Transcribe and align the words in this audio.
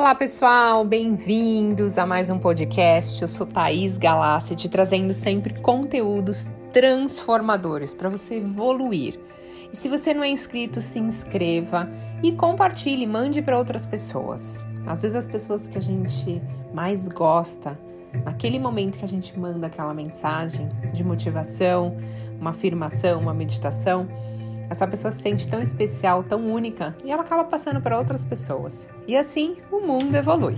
Olá 0.00 0.14
pessoal, 0.14 0.82
bem-vindos 0.82 1.98
a 1.98 2.06
mais 2.06 2.30
um 2.30 2.38
podcast. 2.38 3.20
Eu 3.20 3.28
sou 3.28 3.46
Thaís 3.46 3.98
Galassi, 3.98 4.56
te 4.56 4.66
trazendo 4.66 5.12
sempre 5.12 5.52
conteúdos 5.60 6.46
transformadores 6.72 7.92
para 7.92 8.08
você 8.08 8.36
evoluir. 8.36 9.20
E 9.70 9.76
se 9.76 9.90
você 9.90 10.14
não 10.14 10.22
é 10.22 10.30
inscrito, 10.30 10.80
se 10.80 10.98
inscreva 10.98 11.86
e 12.22 12.32
compartilhe, 12.32 13.06
mande 13.06 13.42
para 13.42 13.58
outras 13.58 13.84
pessoas. 13.84 14.64
Às 14.86 15.02
vezes 15.02 15.18
as 15.18 15.28
pessoas 15.28 15.68
que 15.68 15.76
a 15.76 15.82
gente 15.82 16.42
mais 16.72 17.06
gosta, 17.06 17.78
naquele 18.24 18.58
momento 18.58 18.98
que 18.98 19.04
a 19.04 19.08
gente 19.08 19.38
manda 19.38 19.66
aquela 19.66 19.92
mensagem 19.92 20.70
de 20.94 21.04
motivação, 21.04 21.94
uma 22.40 22.50
afirmação, 22.50 23.20
uma 23.20 23.34
meditação, 23.34 24.08
essa 24.70 24.86
pessoa 24.86 25.10
se 25.10 25.20
sente 25.20 25.48
tão 25.48 25.60
especial, 25.60 26.22
tão 26.22 26.46
única 26.46 26.96
e 27.04 27.10
ela 27.10 27.22
acaba 27.22 27.44
passando 27.44 27.80
para 27.80 27.98
outras 27.98 28.24
pessoas. 28.24 28.86
E 29.06 29.16
assim 29.16 29.56
o 29.70 29.80
mundo 29.80 30.14
evolui. 30.14 30.56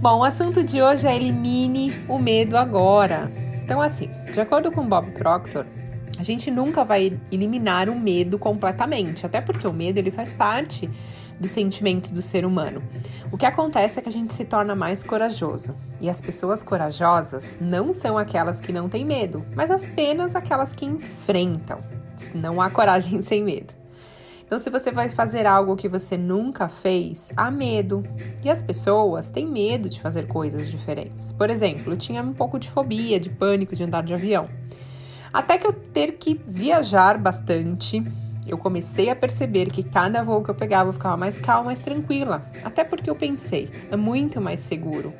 Bom, 0.00 0.20
o 0.20 0.24
assunto 0.24 0.64
de 0.64 0.80
hoje 0.80 1.06
é 1.06 1.14
elimine 1.14 1.92
o 2.08 2.18
medo 2.18 2.56
agora. 2.56 3.30
Então, 3.62 3.82
assim, 3.82 4.10
de 4.32 4.40
acordo 4.40 4.72
com 4.72 4.88
Bob 4.88 5.10
Proctor, 5.10 5.66
a 6.18 6.22
gente 6.22 6.50
nunca 6.50 6.84
vai 6.84 7.20
eliminar 7.30 7.90
o 7.90 7.98
medo 7.98 8.38
completamente, 8.38 9.26
até 9.26 9.42
porque 9.42 9.66
o 9.66 9.72
medo 9.72 9.98
ele 9.98 10.10
faz 10.10 10.32
parte 10.32 10.90
dos 11.38 11.50
sentimentos 11.50 12.10
do 12.10 12.20
ser 12.20 12.44
humano. 12.44 12.82
O 13.30 13.36
que 13.36 13.46
acontece 13.46 13.98
é 13.98 14.02
que 14.02 14.08
a 14.08 14.12
gente 14.12 14.32
se 14.34 14.44
torna 14.44 14.74
mais 14.74 15.02
corajoso. 15.02 15.76
E 16.00 16.08
as 16.08 16.20
pessoas 16.20 16.62
corajosas 16.62 17.58
não 17.60 17.92
são 17.92 18.16
aquelas 18.16 18.60
que 18.60 18.72
não 18.72 18.88
têm 18.88 19.04
medo, 19.04 19.44
mas 19.54 19.70
apenas 19.70 20.34
aquelas 20.34 20.72
que 20.72 20.84
enfrentam. 20.84 21.89
Não 22.34 22.60
há 22.60 22.70
coragem 22.70 23.20
sem 23.22 23.42
medo. 23.42 23.74
Então, 24.44 24.58
se 24.58 24.68
você 24.68 24.90
vai 24.90 25.08
fazer 25.08 25.46
algo 25.46 25.76
que 25.76 25.88
você 25.88 26.16
nunca 26.16 26.68
fez, 26.68 27.32
há 27.36 27.52
medo. 27.52 28.02
E 28.42 28.50
as 28.50 28.60
pessoas 28.60 29.30
têm 29.30 29.46
medo 29.46 29.88
de 29.88 30.00
fazer 30.00 30.26
coisas 30.26 30.68
diferentes. 30.68 31.32
Por 31.32 31.48
exemplo, 31.48 31.92
eu 31.92 31.96
tinha 31.96 32.20
um 32.20 32.32
pouco 32.32 32.58
de 32.58 32.68
fobia, 32.68 33.20
de 33.20 33.30
pânico 33.30 33.76
de 33.76 33.84
andar 33.84 34.02
de 34.02 34.12
avião. 34.12 34.48
Até 35.32 35.56
que 35.56 35.64
eu 35.64 35.72
ter 35.72 36.14
que 36.18 36.40
viajar 36.44 37.16
bastante, 37.16 38.04
eu 38.44 38.58
comecei 38.58 39.08
a 39.08 39.14
perceber 39.14 39.66
que 39.70 39.84
cada 39.84 40.24
voo 40.24 40.42
que 40.42 40.50
eu 40.50 40.54
pegava 40.56 40.88
eu 40.88 40.92
ficava 40.92 41.16
mais 41.16 41.38
calma, 41.38 41.66
mais 41.66 41.78
tranquila. 41.78 42.44
Até 42.64 42.82
porque 42.82 43.08
eu 43.08 43.14
pensei, 43.14 43.70
é 43.88 43.96
muito 43.96 44.40
mais 44.40 44.58
seguro. 44.58 45.14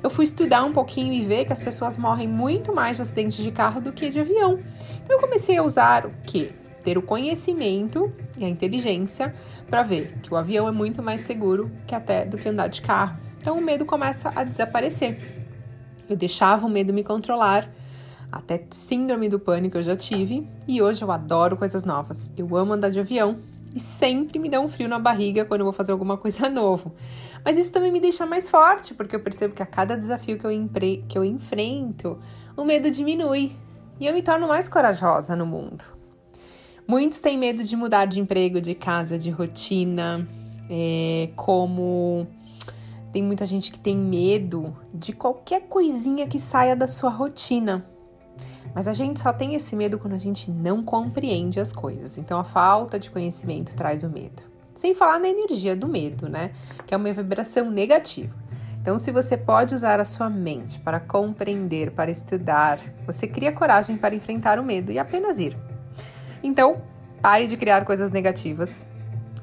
Eu 0.00 0.10
fui 0.10 0.24
estudar 0.24 0.62
um 0.62 0.72
pouquinho 0.72 1.12
e 1.12 1.22
ver 1.22 1.44
que 1.44 1.52
as 1.52 1.60
pessoas 1.60 1.96
morrem 1.96 2.28
muito 2.28 2.72
mais 2.72 2.96
de 2.96 3.02
acidentes 3.02 3.42
de 3.42 3.50
carro 3.50 3.80
do 3.80 3.92
que 3.92 4.08
de 4.08 4.20
avião. 4.20 4.60
Então 5.08 5.16
eu 5.16 5.22
comecei 5.22 5.56
a 5.56 5.62
usar 5.62 6.04
o 6.04 6.12
quê? 6.22 6.50
Ter 6.84 6.98
o 6.98 7.02
conhecimento 7.02 8.12
e 8.36 8.44
a 8.44 8.48
inteligência 8.48 9.34
para 9.66 9.82
ver 9.82 10.18
que 10.20 10.30
o 10.30 10.36
avião 10.36 10.68
é 10.68 10.70
muito 10.70 11.02
mais 11.02 11.22
seguro 11.22 11.72
que 11.86 11.94
até 11.94 12.26
do 12.26 12.36
que 12.36 12.46
andar 12.46 12.68
de 12.68 12.82
carro. 12.82 13.18
Então 13.40 13.56
o 13.56 13.62
medo 13.62 13.86
começa 13.86 14.30
a 14.36 14.44
desaparecer. 14.44 15.18
Eu 16.06 16.14
deixava 16.14 16.66
o 16.66 16.68
medo 16.68 16.92
me 16.92 17.02
controlar, 17.02 17.72
até 18.30 18.62
síndrome 18.68 19.30
do 19.30 19.40
pânico 19.40 19.78
eu 19.78 19.82
já 19.82 19.96
tive, 19.96 20.46
e 20.68 20.82
hoje 20.82 21.00
eu 21.00 21.10
adoro 21.10 21.56
coisas 21.56 21.84
novas. 21.84 22.30
Eu 22.36 22.54
amo 22.54 22.74
andar 22.74 22.90
de 22.90 23.00
avião 23.00 23.38
e 23.74 23.80
sempre 23.80 24.38
me 24.38 24.50
dá 24.50 24.60
um 24.60 24.68
frio 24.68 24.90
na 24.90 24.98
barriga 24.98 25.46
quando 25.46 25.62
eu 25.62 25.64
vou 25.64 25.72
fazer 25.72 25.92
alguma 25.92 26.18
coisa 26.18 26.48
novo. 26.52 26.94
Mas 27.42 27.56
isso 27.56 27.72
também 27.72 27.90
me 27.90 27.98
deixa 27.98 28.26
mais 28.26 28.50
forte, 28.50 28.92
porque 28.92 29.16
eu 29.16 29.20
percebo 29.20 29.54
que 29.54 29.62
a 29.62 29.66
cada 29.66 29.96
desafio 29.96 30.38
que 30.38 30.46
eu, 30.46 30.50
que 31.08 31.16
eu 31.16 31.24
enfrento, 31.24 32.18
o 32.54 32.62
medo 32.62 32.90
diminui 32.90 33.56
e 34.00 34.06
eu 34.06 34.14
me 34.14 34.22
torno 34.22 34.48
mais 34.48 34.68
corajosa 34.68 35.34
no 35.34 35.46
mundo. 35.46 35.84
Muitos 36.86 37.20
têm 37.20 37.36
medo 37.36 37.62
de 37.62 37.76
mudar 37.76 38.06
de 38.06 38.18
emprego, 38.18 38.60
de 38.60 38.74
casa, 38.74 39.18
de 39.18 39.30
rotina, 39.30 40.26
é, 40.70 41.30
como 41.36 42.26
tem 43.12 43.22
muita 43.22 43.44
gente 43.44 43.72
que 43.72 43.78
tem 43.78 43.96
medo 43.96 44.76
de 44.94 45.12
qualquer 45.12 45.62
coisinha 45.62 46.26
que 46.26 46.38
saia 46.38 46.76
da 46.76 46.86
sua 46.86 47.10
rotina. 47.10 47.84
Mas 48.74 48.86
a 48.86 48.92
gente 48.92 49.20
só 49.20 49.32
tem 49.32 49.54
esse 49.54 49.74
medo 49.74 49.98
quando 49.98 50.14
a 50.14 50.18
gente 50.18 50.50
não 50.50 50.82
compreende 50.82 51.58
as 51.58 51.72
coisas. 51.72 52.18
Então 52.18 52.38
a 52.38 52.44
falta 52.44 52.98
de 52.98 53.10
conhecimento 53.10 53.74
traz 53.74 54.02
o 54.02 54.08
medo. 54.08 54.42
Sem 54.74 54.94
falar 54.94 55.18
na 55.18 55.28
energia 55.28 55.74
do 55.74 55.88
medo, 55.88 56.28
né? 56.28 56.52
Que 56.86 56.94
é 56.94 56.96
uma 56.96 57.12
vibração 57.12 57.70
negativa. 57.70 58.36
Então, 58.88 58.96
se 58.96 59.10
você 59.10 59.36
pode 59.36 59.74
usar 59.74 60.00
a 60.00 60.04
sua 60.06 60.30
mente 60.30 60.80
para 60.80 60.98
compreender, 60.98 61.90
para 61.90 62.10
estudar, 62.10 62.80
você 63.04 63.26
cria 63.26 63.52
coragem 63.52 63.98
para 63.98 64.14
enfrentar 64.14 64.58
o 64.58 64.64
medo 64.64 64.90
e 64.90 64.98
apenas 64.98 65.38
ir. 65.38 65.54
Então, 66.42 66.80
pare 67.20 67.46
de 67.46 67.58
criar 67.58 67.84
coisas 67.84 68.10
negativas 68.10 68.86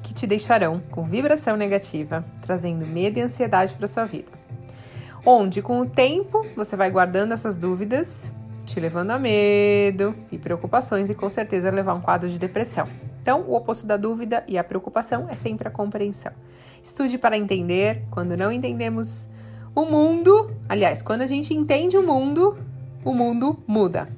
que 0.02 0.12
te 0.12 0.26
deixarão 0.26 0.80
com 0.90 1.04
vibração 1.04 1.56
negativa, 1.56 2.24
trazendo 2.42 2.84
medo 2.84 3.20
e 3.20 3.22
ansiedade 3.22 3.72
para 3.74 3.86
sua 3.86 4.04
vida. 4.04 4.32
Onde, 5.24 5.62
com 5.62 5.78
o 5.78 5.86
tempo, 5.86 6.44
você 6.56 6.74
vai 6.74 6.90
guardando 6.90 7.30
essas 7.30 7.56
dúvidas, 7.56 8.34
te 8.64 8.80
levando 8.80 9.12
a 9.12 9.18
medo 9.20 10.12
e 10.32 10.38
preocupações 10.38 11.08
e 11.08 11.14
com 11.14 11.30
certeza 11.30 11.70
levar 11.70 11.94
um 11.94 12.00
quadro 12.00 12.28
de 12.28 12.36
depressão. 12.36 12.88
Então, 13.26 13.40
o 13.40 13.56
oposto 13.56 13.88
da 13.88 13.96
dúvida 13.96 14.44
e 14.46 14.56
a 14.56 14.62
preocupação 14.62 15.26
é 15.28 15.34
sempre 15.34 15.66
a 15.66 15.70
compreensão. 15.70 16.30
Estude 16.80 17.18
para 17.18 17.36
entender. 17.36 18.04
Quando 18.08 18.36
não 18.36 18.52
entendemos 18.52 19.28
o 19.74 19.84
mundo, 19.84 20.54
aliás, 20.68 21.02
quando 21.02 21.22
a 21.22 21.26
gente 21.26 21.52
entende 21.52 21.98
o 21.98 22.06
mundo, 22.06 22.56
o 23.04 23.12
mundo 23.12 23.58
muda. 23.66 24.08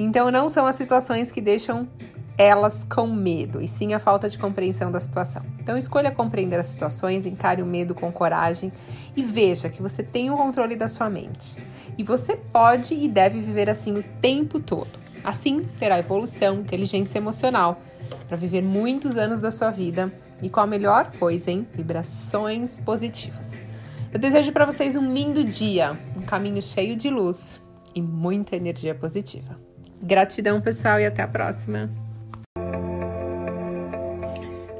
Então, 0.00 0.32
não 0.32 0.48
são 0.48 0.66
as 0.66 0.74
situações 0.74 1.30
que 1.30 1.40
deixam 1.40 1.88
elas 2.36 2.82
com 2.82 3.06
medo, 3.06 3.62
e 3.62 3.68
sim 3.68 3.94
a 3.94 4.00
falta 4.00 4.28
de 4.28 4.36
compreensão 4.36 4.90
da 4.90 4.98
situação. 4.98 5.44
Então, 5.60 5.76
escolha 5.76 6.10
compreender 6.10 6.58
as 6.58 6.66
situações, 6.66 7.26
encare 7.26 7.62
o 7.62 7.66
medo 7.66 7.94
com 7.94 8.10
coragem 8.10 8.72
e 9.14 9.22
veja 9.22 9.68
que 9.68 9.80
você 9.80 10.02
tem 10.02 10.28
o 10.28 10.36
controle 10.36 10.74
da 10.74 10.88
sua 10.88 11.08
mente. 11.08 11.56
E 11.96 12.02
você 12.02 12.34
pode 12.34 12.94
e 12.94 13.06
deve 13.06 13.38
viver 13.38 13.70
assim 13.70 13.96
o 13.96 14.02
tempo 14.20 14.58
todo. 14.58 14.98
Assim, 15.22 15.62
terá 15.78 16.00
evolução, 16.00 16.56
inteligência 16.56 17.18
emocional 17.18 17.80
para 18.26 18.36
viver 18.36 18.62
muitos 18.62 19.16
anos 19.16 19.40
da 19.40 19.50
sua 19.50 19.70
vida 19.70 20.12
e 20.42 20.48
com 20.48 20.60
a 20.60 20.66
melhor 20.66 21.12
coisa, 21.18 21.50
hein? 21.50 21.66
Vibrações 21.74 22.78
positivas. 22.78 23.58
Eu 24.12 24.18
desejo 24.18 24.52
para 24.52 24.66
vocês 24.66 24.96
um 24.96 25.12
lindo 25.12 25.44
dia, 25.44 25.96
um 26.16 26.22
caminho 26.22 26.60
cheio 26.60 26.96
de 26.96 27.08
luz 27.08 27.62
e 27.94 28.02
muita 28.02 28.56
energia 28.56 28.94
positiva. 28.94 29.58
Gratidão, 30.02 30.60
pessoal, 30.60 30.98
e 30.98 31.06
até 31.06 31.22
a 31.22 31.28
próxima. 31.28 31.90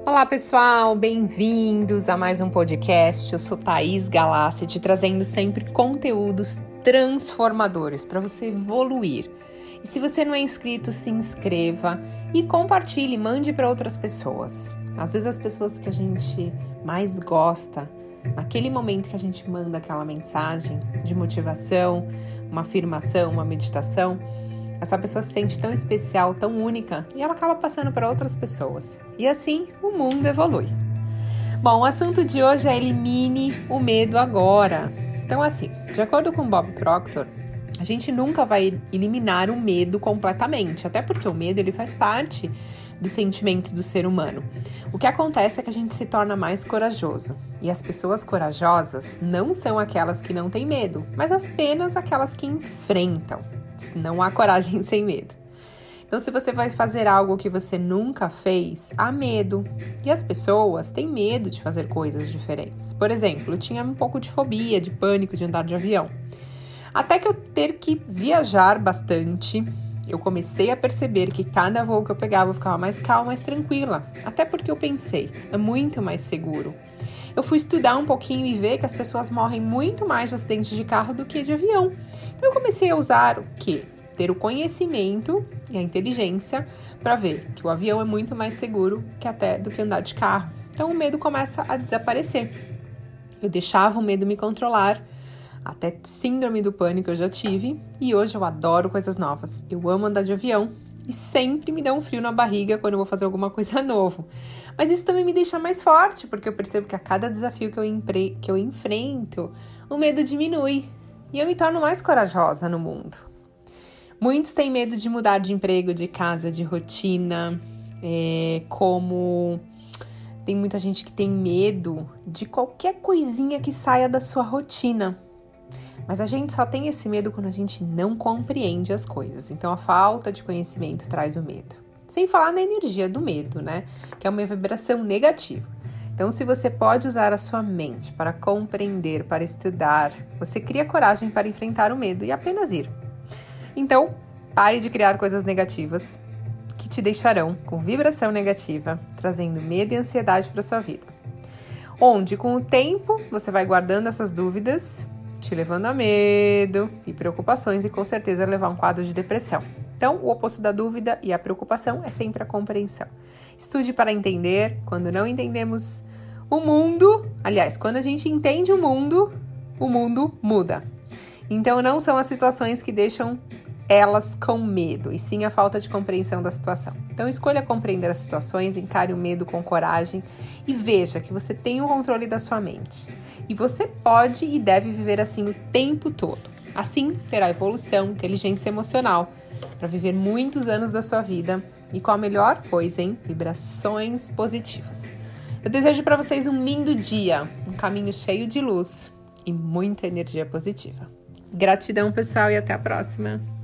Olá, 0.06 0.26
pessoal, 0.26 0.96
bem-vindos 0.96 2.08
a 2.08 2.16
mais 2.16 2.40
um 2.40 2.50
podcast. 2.50 3.32
Eu 3.32 3.38
sou 3.38 3.56
Thaís 3.56 4.08
Galassi, 4.08 4.66
te 4.66 4.80
trazendo 4.80 5.24
sempre 5.24 5.70
conteúdos 5.70 6.58
transformadores 6.82 8.04
para 8.04 8.18
você 8.18 8.46
evoluir 8.46 9.30
e 9.82 9.86
se 9.86 9.98
você 9.98 10.24
não 10.24 10.34
é 10.34 10.40
inscrito, 10.40 10.92
se 10.92 11.10
inscreva 11.10 12.00
e 12.34 12.42
compartilhe, 12.42 13.16
mande 13.16 13.52
para 13.52 13.68
outras 13.68 13.96
pessoas. 13.96 14.74
Às 14.96 15.14
vezes 15.14 15.26
as 15.26 15.38
pessoas 15.38 15.78
que 15.78 15.88
a 15.88 15.92
gente 15.92 16.52
mais 16.84 17.18
gosta, 17.18 17.88
naquele 18.36 18.68
momento 18.68 19.08
que 19.08 19.16
a 19.16 19.18
gente 19.18 19.48
manda 19.48 19.78
aquela 19.78 20.04
mensagem 20.04 20.80
de 21.02 21.14
motivação, 21.14 22.06
uma 22.50 22.60
afirmação, 22.60 23.32
uma 23.32 23.44
meditação, 23.44 24.18
essa 24.80 24.98
pessoa 24.98 25.22
se 25.22 25.32
sente 25.32 25.58
tão 25.58 25.72
especial, 25.72 26.34
tão 26.34 26.56
única 26.62 27.06
e 27.14 27.22
ela 27.22 27.32
acaba 27.32 27.54
passando 27.54 27.92
para 27.92 28.08
outras 28.08 28.36
pessoas. 28.36 28.98
E 29.18 29.26
assim 29.26 29.68
o 29.82 29.90
mundo 29.90 30.26
evolui. 30.26 30.68
Bom, 31.62 31.80
o 31.80 31.84
assunto 31.84 32.24
de 32.24 32.42
hoje 32.42 32.68
é 32.68 32.76
elimine 32.76 33.54
o 33.68 33.78
medo 33.78 34.16
agora. 34.16 34.90
Então, 35.22 35.42
assim, 35.42 35.70
de 35.92 36.00
acordo 36.00 36.32
com 36.32 36.48
Bob 36.48 36.72
Proctor, 36.72 37.26
a 37.78 37.84
gente 37.84 38.10
nunca 38.10 38.44
vai 38.44 38.80
eliminar 38.92 39.50
o 39.50 39.60
medo 39.60 40.00
completamente, 40.00 40.86
até 40.86 41.00
porque 41.02 41.28
o 41.28 41.34
medo 41.34 41.58
ele 41.58 41.72
faz 41.72 41.94
parte 41.94 42.50
dos 43.00 43.10
sentimentos 43.12 43.72
do 43.72 43.82
ser 43.82 44.06
humano. 44.06 44.44
O 44.92 44.98
que 44.98 45.06
acontece 45.06 45.60
é 45.60 45.62
que 45.62 45.70
a 45.70 45.72
gente 45.72 45.94
se 45.94 46.04
torna 46.04 46.36
mais 46.36 46.64
corajoso. 46.64 47.36
E 47.62 47.70
as 47.70 47.80
pessoas 47.80 48.22
corajosas 48.22 49.18
não 49.22 49.54
são 49.54 49.78
aquelas 49.78 50.20
que 50.20 50.34
não 50.34 50.50
têm 50.50 50.66
medo, 50.66 51.06
mas 51.16 51.32
apenas 51.32 51.96
aquelas 51.96 52.34
que 52.34 52.46
enfrentam. 52.46 53.40
Não 53.94 54.20
há 54.20 54.30
coragem 54.30 54.82
sem 54.84 55.04
medo. 55.04 55.40
Então, 56.06 56.18
se 56.18 56.32
você 56.32 56.52
vai 56.52 56.68
fazer 56.68 57.06
algo 57.06 57.36
que 57.36 57.48
você 57.48 57.78
nunca 57.78 58.28
fez, 58.28 58.92
há 58.98 59.12
medo. 59.12 59.64
E 60.04 60.10
as 60.10 60.24
pessoas 60.24 60.90
têm 60.90 61.06
medo 61.06 61.48
de 61.48 61.62
fazer 61.62 61.86
coisas 61.86 62.32
diferentes. 62.32 62.92
Por 62.92 63.12
exemplo, 63.12 63.54
eu 63.54 63.58
tinha 63.58 63.84
um 63.84 63.94
pouco 63.94 64.18
de 64.18 64.28
fobia, 64.28 64.80
de 64.80 64.90
pânico 64.90 65.36
de 65.36 65.44
andar 65.44 65.64
de 65.64 65.72
avião. 65.72 66.10
Até 66.92 67.18
que 67.18 67.28
eu 67.28 67.34
ter 67.34 67.74
que 67.74 68.00
viajar 68.08 68.78
bastante, 68.78 69.64
eu 70.08 70.18
comecei 70.18 70.70
a 70.70 70.76
perceber 70.76 71.28
que 71.28 71.44
cada 71.44 71.84
voo 71.84 72.04
que 72.04 72.10
eu 72.10 72.16
pegava 72.16 72.50
eu 72.50 72.54
ficava 72.54 72.76
mais 72.76 72.98
calma, 72.98 73.26
mais 73.26 73.40
tranquila. 73.42 74.04
Até 74.24 74.44
porque 74.44 74.70
eu 74.70 74.76
pensei, 74.76 75.30
é 75.52 75.56
muito 75.56 76.02
mais 76.02 76.20
seguro. 76.20 76.74
Eu 77.34 77.44
fui 77.44 77.58
estudar 77.58 77.96
um 77.96 78.04
pouquinho 78.04 78.44
e 78.44 78.58
ver 78.58 78.78
que 78.78 78.84
as 78.84 78.92
pessoas 78.92 79.30
morrem 79.30 79.60
muito 79.60 80.06
mais 80.06 80.30
de 80.30 80.34
acidentes 80.34 80.76
de 80.76 80.84
carro 80.84 81.14
do 81.14 81.24
que 81.24 81.42
de 81.42 81.52
avião. 81.52 81.92
Então 82.36 82.48
eu 82.48 82.52
comecei 82.52 82.90
a 82.90 82.96
usar 82.96 83.38
o 83.38 83.44
quê? 83.56 83.84
Ter 84.16 84.30
o 84.30 84.34
conhecimento 84.34 85.46
e 85.70 85.78
a 85.78 85.82
inteligência 85.82 86.66
para 87.00 87.14
ver 87.14 87.52
que 87.54 87.64
o 87.64 87.70
avião 87.70 88.00
é 88.00 88.04
muito 88.04 88.34
mais 88.34 88.54
seguro 88.54 89.04
que 89.20 89.28
até 89.28 89.58
do 89.58 89.70
que 89.70 89.80
andar 89.80 90.00
de 90.00 90.14
carro. 90.14 90.50
Então 90.72 90.90
o 90.90 90.94
medo 90.94 91.18
começa 91.18 91.64
a 91.68 91.76
desaparecer. 91.76 92.50
Eu 93.40 93.48
deixava 93.48 93.98
o 93.98 94.02
medo 94.02 94.26
me 94.26 94.36
controlar, 94.36 95.00
até 95.64 95.98
síndrome 96.04 96.62
do 96.62 96.72
pânico 96.72 97.10
eu 97.10 97.14
já 97.14 97.28
tive, 97.28 97.80
e 98.00 98.14
hoje 98.14 98.34
eu 98.34 98.44
adoro 98.44 98.90
coisas 98.90 99.16
novas. 99.16 99.64
Eu 99.70 99.88
amo 99.88 100.06
andar 100.06 100.22
de 100.22 100.32
avião 100.32 100.72
e 101.08 101.12
sempre 101.12 101.72
me 101.72 101.82
dá 101.82 101.92
um 101.92 102.00
frio 102.00 102.22
na 102.22 102.32
barriga 102.32 102.78
quando 102.78 102.94
eu 102.94 102.98
vou 102.98 103.06
fazer 103.06 103.24
alguma 103.24 103.50
coisa 103.50 103.82
novo. 103.82 104.26
Mas 104.76 104.90
isso 104.90 105.04
também 105.04 105.24
me 105.24 105.32
deixa 105.32 105.58
mais 105.58 105.82
forte, 105.82 106.26
porque 106.26 106.48
eu 106.48 106.52
percebo 106.52 106.86
que 106.86 106.96
a 106.96 106.98
cada 106.98 107.28
desafio 107.28 107.70
que 107.70 107.78
eu, 107.78 107.84
empre... 107.84 108.38
que 108.40 108.50
eu 108.50 108.56
enfrento, 108.56 109.52
o 109.88 109.96
medo 109.96 110.22
diminui 110.22 110.88
e 111.32 111.38
eu 111.38 111.46
me 111.46 111.54
torno 111.54 111.80
mais 111.80 112.00
corajosa 112.00 112.68
no 112.68 112.78
mundo. 112.78 113.16
Muitos 114.20 114.52
têm 114.52 114.70
medo 114.70 114.96
de 114.96 115.08
mudar 115.08 115.38
de 115.38 115.52
emprego, 115.52 115.94
de 115.94 116.06
casa, 116.06 116.50
de 116.50 116.62
rotina, 116.62 117.60
é, 118.02 118.62
como 118.68 119.58
tem 120.44 120.54
muita 120.54 120.78
gente 120.78 121.04
que 121.04 121.12
tem 121.12 121.28
medo 121.28 122.08
de 122.26 122.44
qualquer 122.44 122.96
coisinha 123.00 123.60
que 123.60 123.72
saia 123.72 124.08
da 124.08 124.20
sua 124.20 124.42
rotina. 124.42 125.18
Mas 126.10 126.20
a 126.20 126.26
gente 126.26 126.52
só 126.52 126.66
tem 126.66 126.88
esse 126.88 127.08
medo 127.08 127.30
quando 127.30 127.46
a 127.46 127.52
gente 127.52 127.84
não 127.84 128.16
compreende 128.16 128.92
as 128.92 129.06
coisas. 129.06 129.48
Então 129.52 129.72
a 129.72 129.76
falta 129.76 130.32
de 130.32 130.42
conhecimento 130.42 131.08
traz 131.08 131.36
o 131.36 131.40
medo. 131.40 131.76
Sem 132.08 132.26
falar 132.26 132.50
na 132.50 132.60
energia 132.60 133.08
do 133.08 133.20
medo, 133.20 133.62
né? 133.62 133.84
Que 134.18 134.26
é 134.26 134.30
uma 134.30 134.44
vibração 134.44 135.04
negativa. 135.04 135.70
Então, 136.12 136.32
se 136.32 136.42
você 136.42 136.68
pode 136.68 137.06
usar 137.06 137.32
a 137.32 137.38
sua 137.38 137.62
mente 137.62 138.12
para 138.12 138.32
compreender, 138.32 139.22
para 139.22 139.44
estudar, 139.44 140.12
você 140.36 140.58
cria 140.58 140.84
coragem 140.84 141.30
para 141.30 141.46
enfrentar 141.46 141.92
o 141.92 141.96
medo 141.96 142.24
e 142.24 142.32
apenas 142.32 142.72
ir. 142.72 142.90
Então, 143.76 144.12
pare 144.52 144.80
de 144.80 144.90
criar 144.90 145.16
coisas 145.16 145.44
negativas 145.44 146.18
que 146.76 146.88
te 146.88 147.00
deixarão 147.00 147.54
com 147.64 147.78
vibração 147.78 148.32
negativa, 148.32 148.98
trazendo 149.16 149.62
medo 149.62 149.94
e 149.94 149.96
ansiedade 149.96 150.48
para 150.48 150.60
sua 150.60 150.80
vida. 150.80 151.06
Onde, 152.00 152.36
com 152.36 152.52
o 152.54 152.60
tempo, 152.60 153.16
você 153.30 153.52
vai 153.52 153.64
guardando 153.64 154.08
essas 154.08 154.32
dúvidas, 154.32 155.08
te 155.40 155.54
levando 155.54 155.86
a 155.86 155.94
medo 155.94 156.90
e 157.06 157.12
preocupações 157.12 157.84
e 157.84 157.90
com 157.90 158.04
certeza 158.04 158.44
levar 158.44 158.66
a 158.66 158.70
um 158.70 158.76
quadro 158.76 159.02
de 159.02 159.14
depressão. 159.14 159.62
Então, 159.96 160.16
o 160.16 160.30
oposto 160.30 160.62
da 160.62 160.72
dúvida 160.72 161.18
e 161.22 161.32
a 161.32 161.38
preocupação 161.38 162.02
é 162.04 162.10
sempre 162.10 162.42
a 162.42 162.46
compreensão. 162.46 163.06
Estude 163.58 163.92
para 163.92 164.12
entender. 164.12 164.78
Quando 164.86 165.10
não 165.10 165.26
entendemos 165.26 166.02
o 166.48 166.60
mundo, 166.60 167.26
aliás, 167.42 167.76
quando 167.76 167.96
a 167.96 168.02
gente 168.02 168.28
entende 168.28 168.72
o 168.72 168.80
mundo, 168.80 169.32
o 169.78 169.88
mundo 169.88 170.32
muda. 170.40 170.84
Então, 171.48 171.82
não 171.82 172.00
são 172.00 172.16
as 172.16 172.26
situações 172.26 172.82
que 172.82 172.92
deixam 172.92 173.38
elas 173.90 174.36
com 174.36 174.56
medo, 174.56 175.12
e 175.12 175.18
sim 175.18 175.44
a 175.44 175.50
falta 175.50 175.80
de 175.80 175.88
compreensão 175.88 176.40
da 176.40 176.50
situação. 176.52 176.94
Então, 177.10 177.28
escolha 177.28 177.60
compreender 177.60 178.08
as 178.08 178.18
situações, 178.18 178.76
encare 178.76 179.12
o 179.12 179.16
medo 179.16 179.44
com 179.44 179.60
coragem 179.64 180.22
e 180.64 180.72
veja 180.72 181.18
que 181.18 181.32
você 181.32 181.52
tem 181.52 181.82
o 181.82 181.88
controle 181.88 182.28
da 182.28 182.38
sua 182.38 182.60
mente. 182.60 183.08
E 183.48 183.54
você 183.54 183.88
pode 183.88 184.44
e 184.44 184.60
deve 184.60 184.90
viver 184.90 185.20
assim 185.20 185.48
o 185.48 185.54
tempo 185.72 186.08
todo. 186.08 186.38
Assim, 186.72 187.16
terá 187.28 187.50
evolução, 187.50 188.12
inteligência 188.12 188.68
emocional 188.68 189.32
para 189.76 189.88
viver 189.88 190.12
muitos 190.12 190.68
anos 190.68 190.92
da 190.92 191.02
sua 191.02 191.20
vida 191.20 191.60
e 191.92 192.00
com 192.00 192.12
a 192.12 192.16
melhor 192.16 192.62
coisa, 192.70 193.02
hein? 193.02 193.18
Vibrações 193.24 194.30
positivas. 194.30 195.08
Eu 195.64 195.68
desejo 195.68 196.04
para 196.04 196.16
vocês 196.16 196.46
um 196.46 196.62
lindo 196.62 196.94
dia, 196.94 197.42
um 197.66 197.72
caminho 197.72 198.12
cheio 198.12 198.46
de 198.46 198.60
luz 198.60 199.12
e 199.44 199.52
muita 199.52 200.06
energia 200.06 200.46
positiva. 200.46 201.10
Gratidão, 201.52 202.12
pessoal, 202.12 202.52
e 202.52 202.56
até 202.56 202.72
a 202.72 202.78
próxima! 202.78 203.59